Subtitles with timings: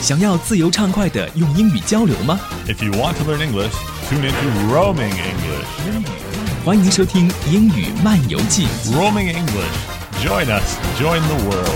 [0.00, 3.72] 想要自由畅快的用英语交流吗 If you want to learn English,
[4.08, 5.66] tune into Roaming English.
[6.64, 8.66] 欢迎收听《英语漫游记》。
[8.92, 9.74] Roaming English.
[10.24, 10.76] Join us.
[11.00, 11.70] Join the world.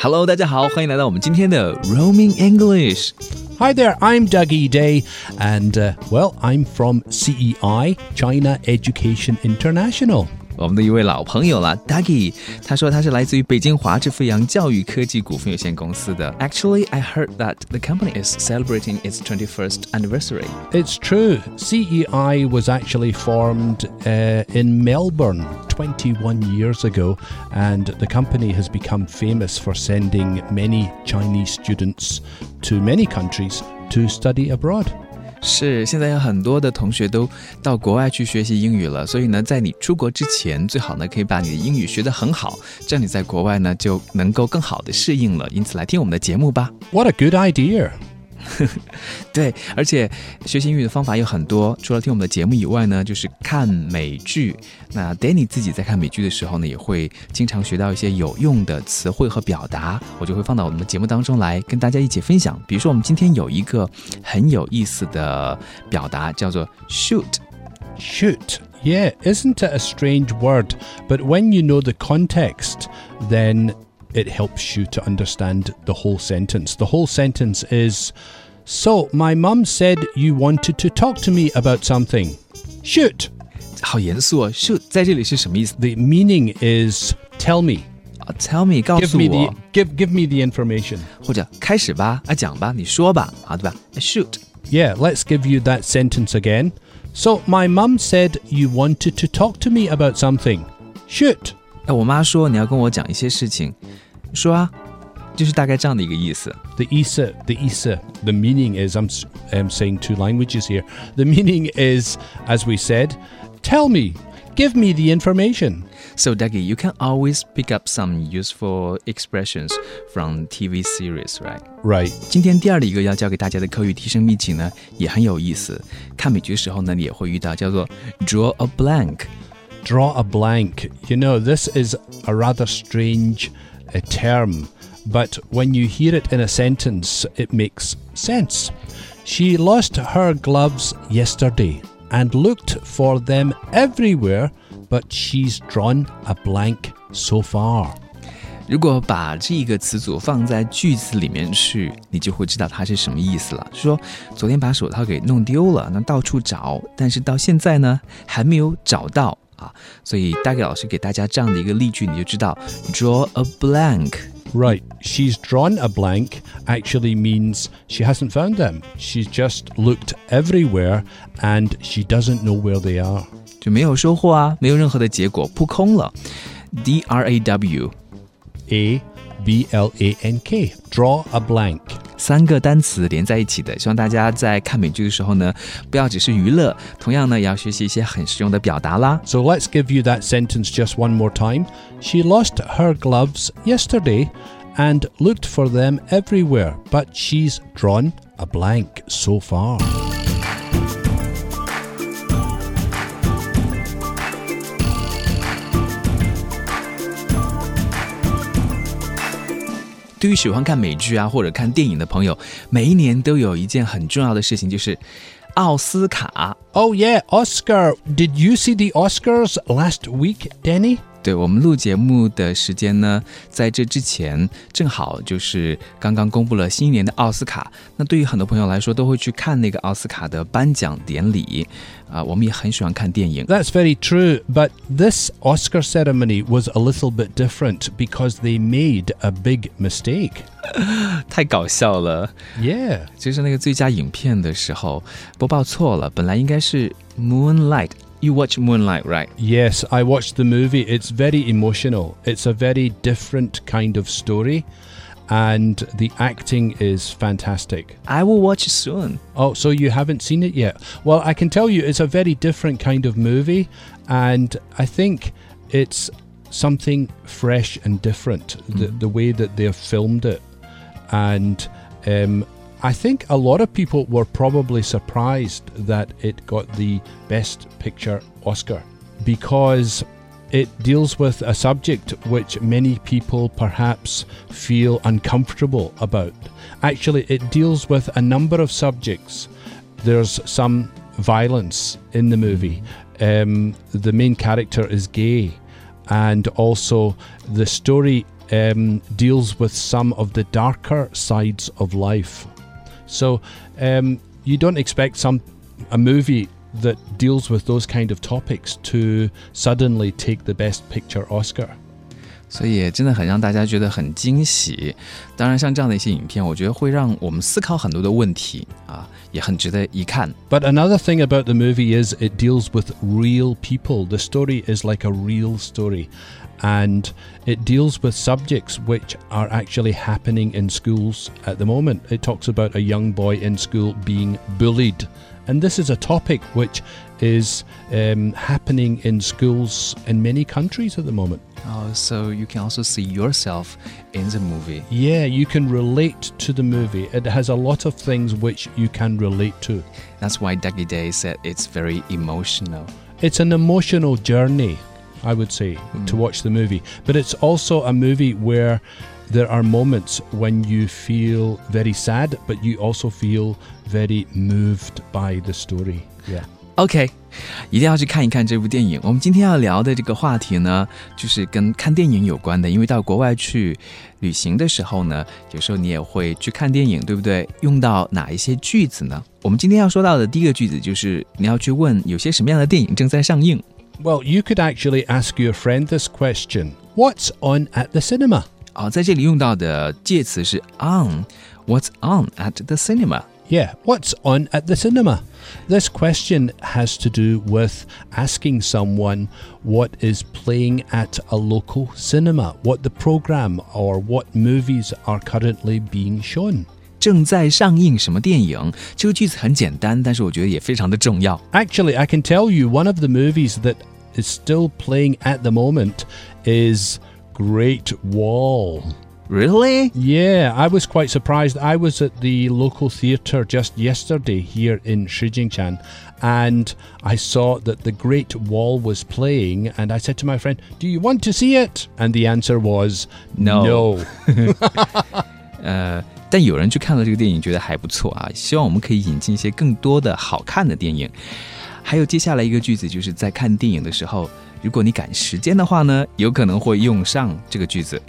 [0.00, 3.10] Hello，大家好，欢迎来到我们今天的 Roaming English。
[3.58, 5.04] Hi there, I'm Dougie Day,
[5.38, 10.26] and uh, well, I'm from CEI, China Education International.
[10.58, 12.32] 我们的一位老朋友了，Dougie，
[12.64, 16.32] 他说他是来自于北京华智飞扬教育科技股份有限公司的。
[16.38, 20.46] Actually, I heard that the company is celebrating its 21st anniversary.
[20.70, 27.18] It's true, CEI was actually formed uh, in Melbourne 21 years ago,
[27.52, 32.20] and the company has become famous for sending many Chinese students
[32.62, 34.86] to many countries to study abroad.
[35.41, 37.27] 是，现在有很多的同学都
[37.61, 45.47] 到国外去学习英语了，所以呢，在你出国之前，最好呢可以把你的英语学得很好，这样你在国外呢就能够更好的适应了。
[45.51, 46.69] 因此，来听我们的节目吧。
[46.91, 48.08] What a good idea!
[49.33, 50.09] 对，而且
[50.45, 54.55] 学习英语的方法有很多，除了听我们的节目以外呢，就是看美剧。
[54.91, 62.59] 那 Danny 自己在看美剧的时候呢，也会经常学到一些有用的词汇和表达，我就会放到我们的节目当中来跟大家一起分享。
[62.67, 63.89] 比如说，我们今天有一个
[64.23, 65.57] 很有意思的
[65.89, 67.35] 表达，叫做 shoot。
[67.97, 68.59] Shoot.
[68.81, 70.73] Yeah, isn't it a strange word?
[71.09, 72.87] But when you know the context,
[73.29, 73.73] then
[74.14, 76.76] it helps you to understand the whole sentence.
[76.76, 78.12] The whole sentence is
[78.66, 82.34] So, my mum said you wanted to talk to me about something.
[82.82, 83.28] Shoot.
[83.82, 87.82] 好严肃哦，shoot 在这里是什么意思 The meaning is tell me.
[88.20, 88.32] 啊？
[88.38, 90.98] Tell me，告 Give 诉 me 我 the，give give me the information.
[91.22, 93.74] 或者开始吧，啊，讲吧，你说吧，啊，对吧？
[93.96, 94.36] Shoot，
[94.70, 96.72] Yeah, let's give you that sentence again.
[97.12, 100.64] So, my mum said you wanted to talk to me about something.
[101.06, 101.52] Shoot.
[101.88, 103.74] 哎，我妈说你要跟我讲一些事情，
[104.32, 104.70] 说啊，
[105.36, 106.54] 就是大概这样的一个意思。
[106.76, 110.84] The Isa, the Isa, the meaning is I'm, s- I'm saying two languages here.
[111.16, 113.10] The meaning is, as we said,
[113.62, 114.14] tell me,
[114.56, 115.82] give me the information.
[116.16, 119.72] So, Dougie, you can always pick up some useful expressions
[120.12, 121.60] from TV series, right?
[121.82, 122.12] Right.
[122.30, 125.80] 今天第二的一个要教给大家的口语提升秘籍呢，也很有意思。
[126.16, 127.88] 看美剧的时候呢，你也会遇到叫做
[128.20, 129.20] draw a blank。
[129.84, 130.90] Draw a blank.
[131.08, 131.96] You know, this is
[132.26, 133.50] a rather strange
[133.94, 134.66] uh, term,
[135.06, 138.70] but when you hear it in a sentence, it makes sense.
[139.24, 144.50] She lost her gloves yesterday and looked for them everywhere,
[144.88, 147.94] but she's drawn a blank so far.
[148.66, 153.66] 如果把这个词组放在句子里面去，你就会知道它是什么意思了。
[153.74, 154.00] 说
[154.34, 159.72] 昨天把手套给弄丢了，那到处找，但是到现在呢还没有找到 啊。
[160.02, 162.56] 所以大概老师给大家这样的一个例句，你就知道
[162.92, 164.12] draw a blank。
[164.54, 168.82] Right, she's drawn a blank actually means she hasn't found them.
[168.96, 171.02] She's just looked everywhere
[171.40, 173.24] and she doesn't know where they are.
[173.60, 176.12] 就没有收获啊，没有任何的结果，扑空了。
[176.84, 177.90] D R A W
[178.68, 179.00] A
[179.44, 180.72] B L A N K.
[180.88, 181.80] Draw a blank.
[182.18, 185.52] 三个单词连在一起的，希望大家在看美剧的时候呢，
[185.90, 189.20] 不要只是娱乐，同样呢，也要学习一些很实用的表达啦。
[189.24, 191.66] So let's give you that sentence just one more time.
[192.00, 194.28] She lost her gloves yesterday
[194.76, 199.78] and looked for them everywhere, but she's drawn a blank so far.
[210.19, 212.37] 对于喜欢看美剧啊或者看电影的朋友，
[212.69, 214.97] 每一年都有一件很重要的事情，就是
[215.55, 216.55] 奥斯卡。
[216.73, 217.95] Oh, yeah, Oscar.
[218.15, 220.99] Did you see the Oscars last week, Danny?
[221.22, 227.72] 对我们录节目的时间呢，在这之前正好就是刚刚公布了新一年的奥斯卡。
[227.96, 231.66] 那对于很多朋友来说，都会去看那个奥斯卡的颁奖典礼
[232.10, 233.44] 啊、我们也很喜欢看电影。
[233.46, 239.12] That's very true, but this Oscar ceremony was a little bit different because they made
[239.20, 240.32] a big mistake.
[241.28, 242.30] 太搞笑了！
[242.60, 243.00] Yeah.
[243.18, 245.02] 就是那个最佳影片的时候
[245.38, 247.90] 播报错了，本来应该是 Moonlight。
[248.21, 249.29] You watch Moonlight, right?
[249.37, 250.81] Yes, I watched the movie.
[250.81, 252.17] It's very emotional.
[252.25, 254.65] It's a very different kind of story,
[255.29, 257.97] and the acting is fantastic.
[258.07, 259.19] I will watch it soon.
[259.37, 260.81] Oh, so you haven't seen it yet?
[261.05, 263.69] Well, I can tell you it's a very different kind of movie,
[264.09, 265.31] and I think
[265.69, 266.09] it's
[266.49, 270.41] something fresh and different, the, the way that they've filmed it.
[271.11, 271.67] And
[272.05, 272.45] um,
[272.81, 278.21] I think a lot of people were probably surprised that it got the Best Picture
[278.45, 278.81] Oscar
[279.25, 280.05] because
[280.51, 286.33] it deals with a subject which many people perhaps feel uncomfortable about.
[286.81, 289.49] Actually, it deals with a number of subjects.
[290.05, 292.81] There's some violence in the movie.
[293.19, 295.51] Um, the main character is gay,
[296.07, 297.17] and also
[297.49, 302.47] the story um, deals with some of the darker sides of life.
[303.08, 303.40] So
[303.80, 305.40] um, you don't expect some
[305.90, 306.48] a movie
[306.82, 311.68] that deals with those kind of topics to suddenly take the Best Picture Oscar.
[312.48, 314.94] 所以真的很让大家觉得很惊喜。
[315.36, 320.32] 当然，像这样的一些影片，我觉得会让我们思考很多的问题啊，也很值得一看。
[320.48, 324.06] But another thing about the movie is it deals with real people.
[324.06, 326.06] The story is like a real story.
[326.61, 327.11] And
[327.45, 332.11] it deals with subjects which are actually happening in schools at the moment.
[332.11, 335.07] It talks about a young boy in school being bullied.
[335.47, 336.83] And this is a topic which
[337.21, 341.41] is um, happening in schools in many countries at the moment.
[341.65, 343.77] Oh, so you can also see yourself
[344.13, 344.83] in the movie.
[344.89, 347.05] Yeah, you can relate to the movie.
[347.13, 349.83] It has a lot of things which you can relate to.
[350.19, 352.85] That's why Dougie Day said it's very emotional.
[353.21, 354.77] It's an emotional journey,
[355.22, 355.76] I would say,
[356.06, 356.82] to watch the movie.
[357.06, 358.80] But it's also a movie where
[359.30, 363.56] there are moments when you feel very sad, but you also feel
[363.90, 366.00] very moved by the story.
[366.28, 366.44] Yeah.
[366.76, 367.08] OK，
[367.70, 368.98] 一定要去看一看这部电影。
[369.04, 370.86] 我们今天要聊的这个话题呢，
[371.16, 372.68] 就是跟看电影有关的。
[372.68, 373.78] 因为到国外去
[374.18, 377.48] 旅行的时候呢，有时候你也会去看电影，对不对？
[377.60, 379.22] 用到哪一些句子呢？
[379.42, 383.62] 我们今天要说到的第一个句子就是你要去问有些什么样的电影正在上映。
[384.02, 388.44] Well, you could actually ask your friend this question What's on at the cinema?
[388.74, 393.24] 哦，在这里用到的介词是 on。What's on at the cinema？
[393.48, 395.20] Yeah, what's on at the cinema?
[395.68, 399.28] This question has to do with asking someone
[399.62, 405.80] what is playing at a local cinema, what the program or what movies are currently
[405.80, 406.64] being shown.
[406.98, 408.72] 正在上映什么电影？
[408.96, 411.38] 这个句子很简单，但是我觉得也非常的重要。
[411.52, 413.76] Actually, I can tell you one of the movies that
[414.14, 416.04] is still playing at the moment
[416.44, 416.98] is
[417.32, 418.82] Great Wall.
[419.28, 419.90] Really？
[419.94, 421.56] Yeah, I was quite surprised.
[421.56, 425.78] I was at the local theatre just yesterday here in Shijingshan
[426.20, 430.58] and I saw that the Great Wall was playing and I said to my friend,
[430.78, 433.06] "Do you want to see it?" And the answer was
[433.36, 433.64] No.
[433.64, 433.98] no.
[435.62, 438.30] 呃，但有人去看了这个电影，觉得还不错啊。
[438.34, 441.08] 希望我们可以引进一些更多的好看的电影。
[441.88, 444.30] 还有接下来一个句子，就是在看电影的时候，
[444.62, 448.00] 如果你赶时间的话呢，有可能会用上这个句子。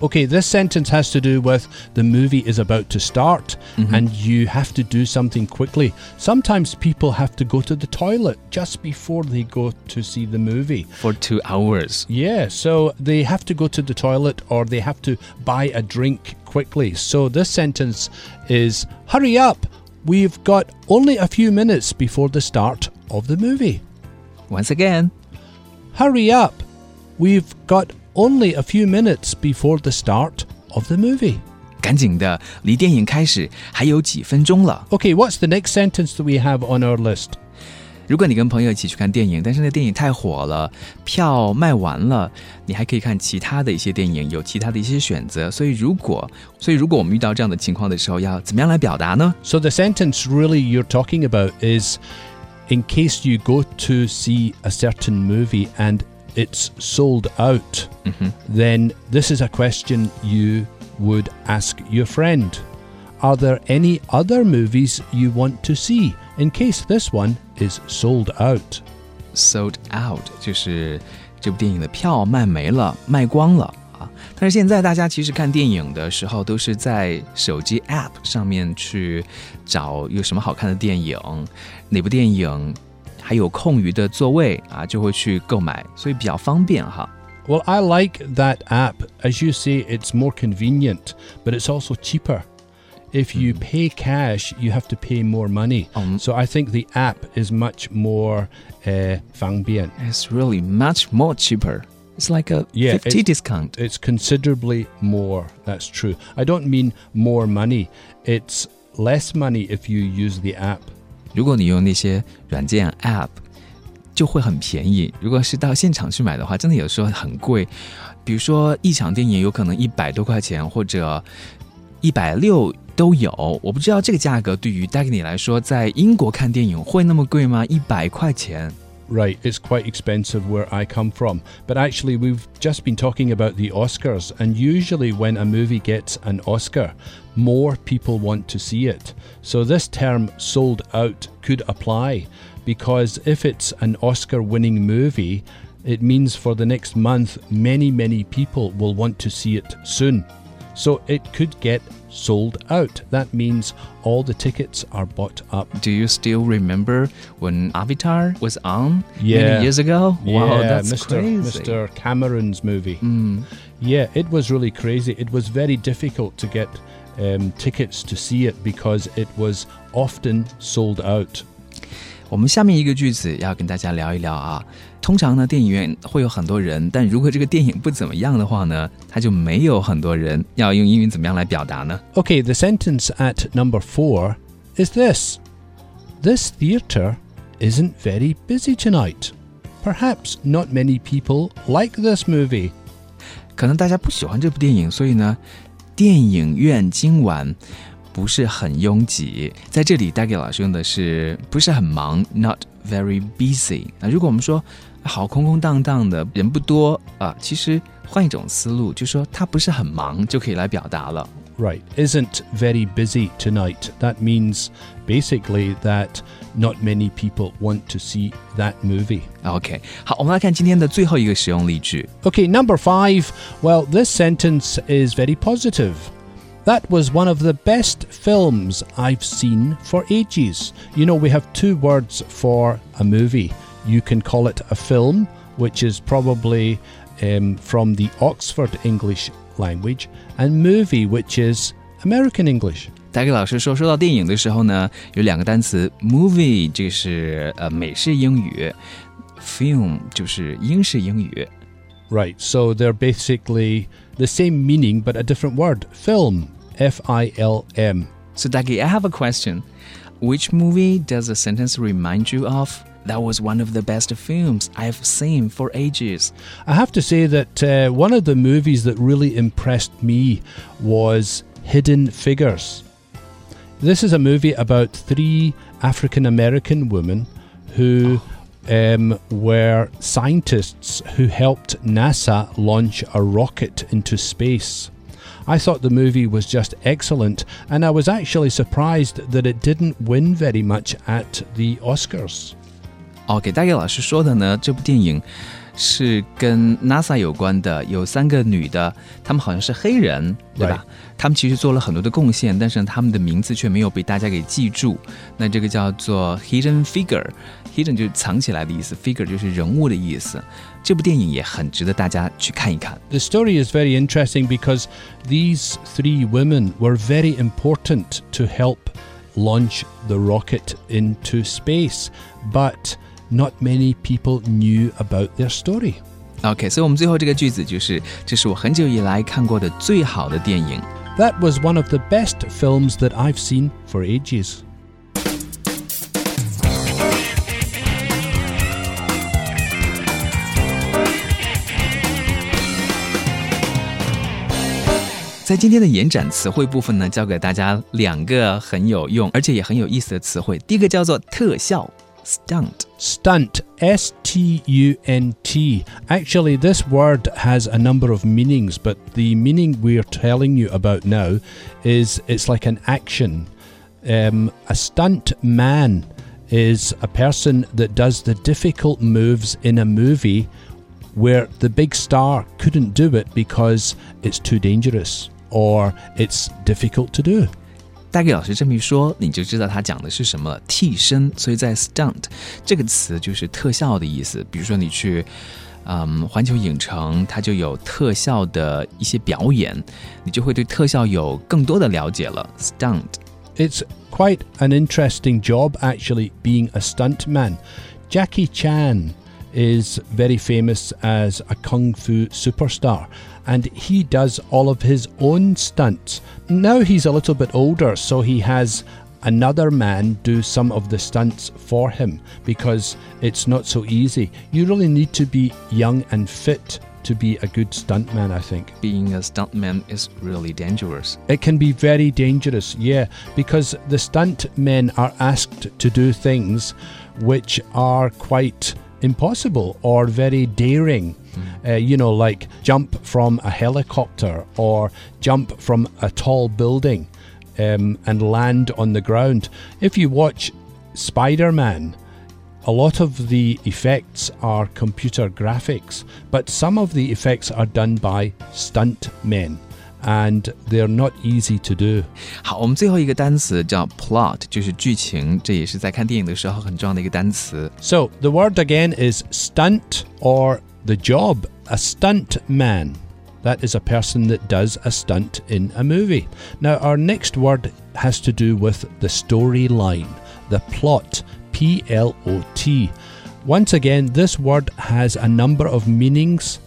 [0.00, 4.46] Okay, this sentence has to do with the movie is about to start and you
[4.46, 5.92] have to do something quickly.
[6.18, 10.36] Sometimes people have to go to the toilet just before they go to see the
[10.36, 10.86] movie.
[11.00, 15.00] For two hours， Yeah, so they have to go to the toilet or they have
[15.02, 16.94] to buy a drink quickly.
[16.94, 18.10] So this sentence
[18.50, 19.64] is Hurry up!
[20.04, 23.80] We've got only a few minutes before the start of the movie.
[24.50, 25.10] Once again，
[25.94, 26.52] Hurry up!
[27.18, 30.44] We've got only a few minutes before the start
[30.74, 31.38] of the movie.
[31.80, 34.86] 赶紧的，离电影开始还有几分钟了。
[34.90, 37.32] Okay, what's the next sentence that we have on our list?
[38.08, 40.70] 如果你跟朋友一起去看电影，但是那电影太火了，
[41.04, 42.30] 票卖完了，
[42.66, 45.50] 你还可以看其他的一些电影，有其他的一些选择。
[45.50, 49.34] 所以如果，所以如果我们遇到这样的情况的时候，要怎么样来表达呢？
[49.42, 51.96] So the sentence really you're talking about is
[52.68, 56.00] in case you go to see a certain movie and
[56.34, 57.88] it's sold out,
[58.54, 60.66] then this is a question you
[61.00, 62.50] would ask your friend.
[63.20, 68.30] Are there any other movies you want to see in case this one is sold
[68.40, 68.80] out?
[69.34, 71.00] sold out，就是
[71.40, 73.64] 这部电影的票卖没了，卖光了
[73.98, 74.08] 啊。
[74.36, 79.24] 但是现在大家其实看电影的时候，都是在手机 App 上面去
[79.64, 81.18] 找有什么好看的电影，
[81.88, 82.74] 哪部电影
[83.20, 87.08] 还有空余的座位啊，就会去购买，所以比较方便哈。
[87.46, 88.94] Well, I like that app.
[89.20, 91.12] As you say, it's more convenient,
[91.44, 92.42] but it's also cheaper.
[93.12, 95.86] If you pay cash, you have to pay more money.
[95.94, 98.48] Um, so I think the app is much more
[98.84, 99.90] uh, 方便.
[100.00, 101.82] It's really much more cheaper.
[102.18, 103.76] It's like a Yeah, fifty it- discount.
[103.78, 105.46] It's considerably more.
[105.64, 106.16] That's true.
[106.36, 107.88] I don't mean more money.
[108.24, 110.80] It's less money if you use the app.
[111.34, 113.28] 如果你用那些软件 App，
[114.14, 115.12] 就会很便宜。
[115.20, 117.66] 如果是到现场去买的话，真的有时候很贵。
[118.24, 121.22] 比如说一场电影有可能一百多块钱，或者
[122.00, 123.60] 一百六 都有。
[123.62, 127.64] 我不知道这个价格对于 Dagny 来说，在英国看电影会那么贵吗？
[127.66, 128.72] 一百块钱
[129.10, 131.40] Right, it's quite expensive where I come from.
[131.66, 136.16] But actually, we've just been talking about the Oscars, and usually when a movie gets
[136.24, 136.92] an Oscar,
[137.34, 139.12] more people want to see it.
[139.42, 142.28] So this term sold out could apply
[142.64, 145.44] because if it's an Oscar winning movie,
[145.84, 150.24] it means for the next month, many, many people will want to see it soon.
[150.75, 153.01] So it could get sold out.
[153.11, 153.73] That means
[154.03, 155.67] all the tickets are bought up.
[155.81, 157.07] Do you still remember
[157.39, 159.41] when Avatar was on Yeah.
[159.43, 160.17] many years ago?
[160.25, 161.07] wow, yeah, that's Mr.
[161.19, 161.59] crazy.
[161.59, 161.93] Mr.
[161.95, 162.95] Cameron's movie.
[162.97, 163.43] Mm.
[163.79, 165.13] Yeah, it was really crazy.
[165.17, 166.67] It was very difficult to get
[167.19, 171.43] um, tickets to see it because it was often sold out.
[172.28, 174.64] 我们下面一个句子要跟大家聊一聊啊。
[175.00, 180.42] 通常呢，电影院会有很多人，但如果这个电影不怎么样的话呢，它就没有很多人。
[180.54, 182.00] 要用英语怎么样来表达呢？
[182.14, 184.36] Okay, the sentence at number four
[184.76, 185.38] is this
[186.22, 187.16] This theatre
[187.60, 189.32] isn't very busy tonight.
[189.84, 192.70] Perhaps not many people like this movie.
[193.54, 195.36] 可能大家不喜欢这部电影，所以呢，
[195.94, 197.54] 电影院今晚
[198.12, 199.52] 不是很拥挤。
[199.70, 203.86] 在这里，大给老师用的是不是很忙，not very busy。
[204.00, 204.62] 那如果我们说
[205.02, 211.28] 好空空荡荡的，人不多啊，其实换一种思路，就说他不是很忙，就可以来表达了。
[211.56, 213.76] Right, isn't very busy tonight.
[214.00, 214.70] That means
[215.06, 216.08] basically that
[216.52, 219.20] not many people want to see that movie.
[219.44, 222.08] OK，好，我们来看今天的最后一个实用例句。
[222.24, 223.26] Okay, number five.
[223.62, 225.94] Well, this sentence is very positive.
[226.68, 230.72] That was one of the best films I've seen for ages.
[230.96, 233.52] You know, we have two words for a movie.
[233.86, 235.26] You can call it a film,
[235.58, 236.78] which is probably
[237.22, 242.88] um, from the Oxford English language, and movie, which is American English.
[243.12, 248.74] 大给老师说，说到电影的时候呢，有两个单词，movie 这个是呃美式英语，
[249.38, 251.46] film 就是英式英语。
[252.10, 253.86] Right, so they're basically
[254.16, 255.86] the same meaning but a different word.
[255.92, 256.48] Film,
[256.79, 258.07] F I L M.
[258.35, 259.61] So, Dagi, I have a question.
[260.21, 262.83] Which movie does the sentence remind you of?
[263.05, 266.33] That was one of the best films I've seen for ages.
[266.67, 270.41] I have to say that uh, one of the movies that really impressed me
[270.81, 272.83] was Hidden Figures.
[273.79, 277.25] This is a movie about three African American women
[277.75, 278.19] who
[278.67, 284.91] um, were scientists who helped NASA launch a rocket into space.
[285.48, 289.96] I thought the movie was just excellent, and I was actually surprised that it didn't
[290.00, 292.52] win very much at the Oscars.
[293.26, 295.20] 哦，给大概老师说的呢，这部电影
[295.78, 300.84] 是跟 NASA 有关的，有三个女的，她们好像是黑人，对吧？
[301.16, 304.96] 她们其实做了很多的贡献，但是呢她们的名字却没有被大家给记住。
[305.36, 310.42] 那这个叫做 hidden figure，hidden 就是藏起来的意思，figure 就是人物的意思。
[310.82, 312.98] 这部电影也很值得大家去看一看。
[313.10, 314.84] The story is very interesting because
[315.26, 318.78] these three women were very important to help
[319.34, 322.08] launch the rocket into space,
[322.52, 322.96] but
[323.30, 325.94] not many people knew about their story.
[326.42, 330.80] OK，所以我们最后这个句子就是：这是我很久以来看过的最好的电影。
[331.16, 334.58] That was one of the best films that I've seen for ages.
[352.29, 352.85] Stunt.
[352.99, 355.83] Stunt, S T U N T.
[356.11, 361.05] Actually, this word has a number of meanings, but the meaning we're telling you about
[361.05, 361.39] now
[361.83, 363.47] is it's like an action.
[364.07, 366.05] Um, a stunt man
[366.49, 370.47] is a person that does the difficult moves in a movie
[371.15, 377.23] where the big star couldn't do it because it's too dangerous or it's difficult to
[377.23, 377.47] do.
[378.11, 381.31] 大概老师这么一说，你就知道他讲的是什么替身。
[381.37, 382.23] 所以在 stunt
[382.65, 384.45] 这个词就是特效的意思。
[384.49, 385.23] 比如说你去，
[385.85, 389.75] 嗯，环球影城，它就有特效的一些表演，
[390.23, 392.49] 你就会对特效有更多的了解了。
[392.57, 393.03] stunt。
[393.55, 397.57] It's quite an interesting job, actually, being a stuntman.
[398.09, 399.09] Jackie Chan
[399.53, 403.07] is very famous as a kung fu superstar,
[403.47, 406.21] and he does all of his own stunts.
[406.49, 408.83] Now he's a little bit older, so he has
[409.23, 414.31] another man do some of the stunts for him because it's not so easy.
[414.51, 418.73] You really need to be young and fit to be a good stuntman, I think.
[418.81, 421.17] Being a stuntman is really dangerous.
[421.27, 426.71] It can be very dangerous, yeah, because the stuntmen are asked to do things
[427.21, 431.15] which are quite impossible or very daring.
[431.65, 434.91] Uh, you know, like jump from a helicopter or
[435.21, 437.07] jump from a tall building
[437.57, 439.49] um, and land on the ground.
[439.81, 440.51] If you watch
[440.93, 441.95] Spider Man,
[442.65, 447.95] a lot of the effects are computer graphics, but some of the effects are done
[447.95, 449.59] by stunt men
[450.02, 452.04] And they're not easy to do.
[452.42, 457.70] 好，我们最后一个单词叫 plot，就是剧情，这也是在看电影的时候很重要的一个单词。
[457.80, 461.38] So the word again is stunt or the job.
[461.66, 462.92] A stunt man.
[463.42, 466.26] That is a person that does a stunt in a movie.
[466.60, 470.08] Now, our next word has to do with the storyline,
[470.50, 471.22] the plot.
[471.52, 472.90] P L O T.
[473.46, 476.58] Once again, this word has a number of meanings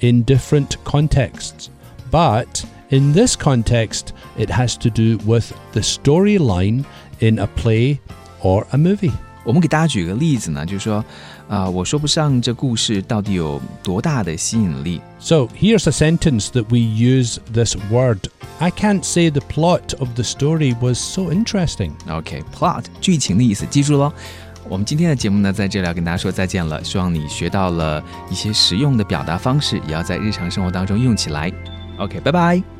[0.00, 1.68] in different contexts.
[2.12, 6.84] But in this context, it has to do with the storyline
[7.20, 7.98] in a play
[8.42, 9.12] or a movie.
[9.44, 11.04] 我们给大家举个例子呢，就是说，
[11.48, 15.00] 啊、我说不上这故事到底有多大的吸引力。
[15.20, 18.18] So here's a sentence that we use this word.
[18.58, 21.92] I can't say the plot of the story was so interesting.
[22.08, 24.12] OK，plot、剧情的意思，记住喽。
[24.68, 26.82] 我们今天的节目呢，在这里要跟大家说再见了。
[26.82, 31.52] 希望你学到了一些实用的表达方式，也要在日常生活当中用起来。
[31.98, 32.79] OK，拜拜。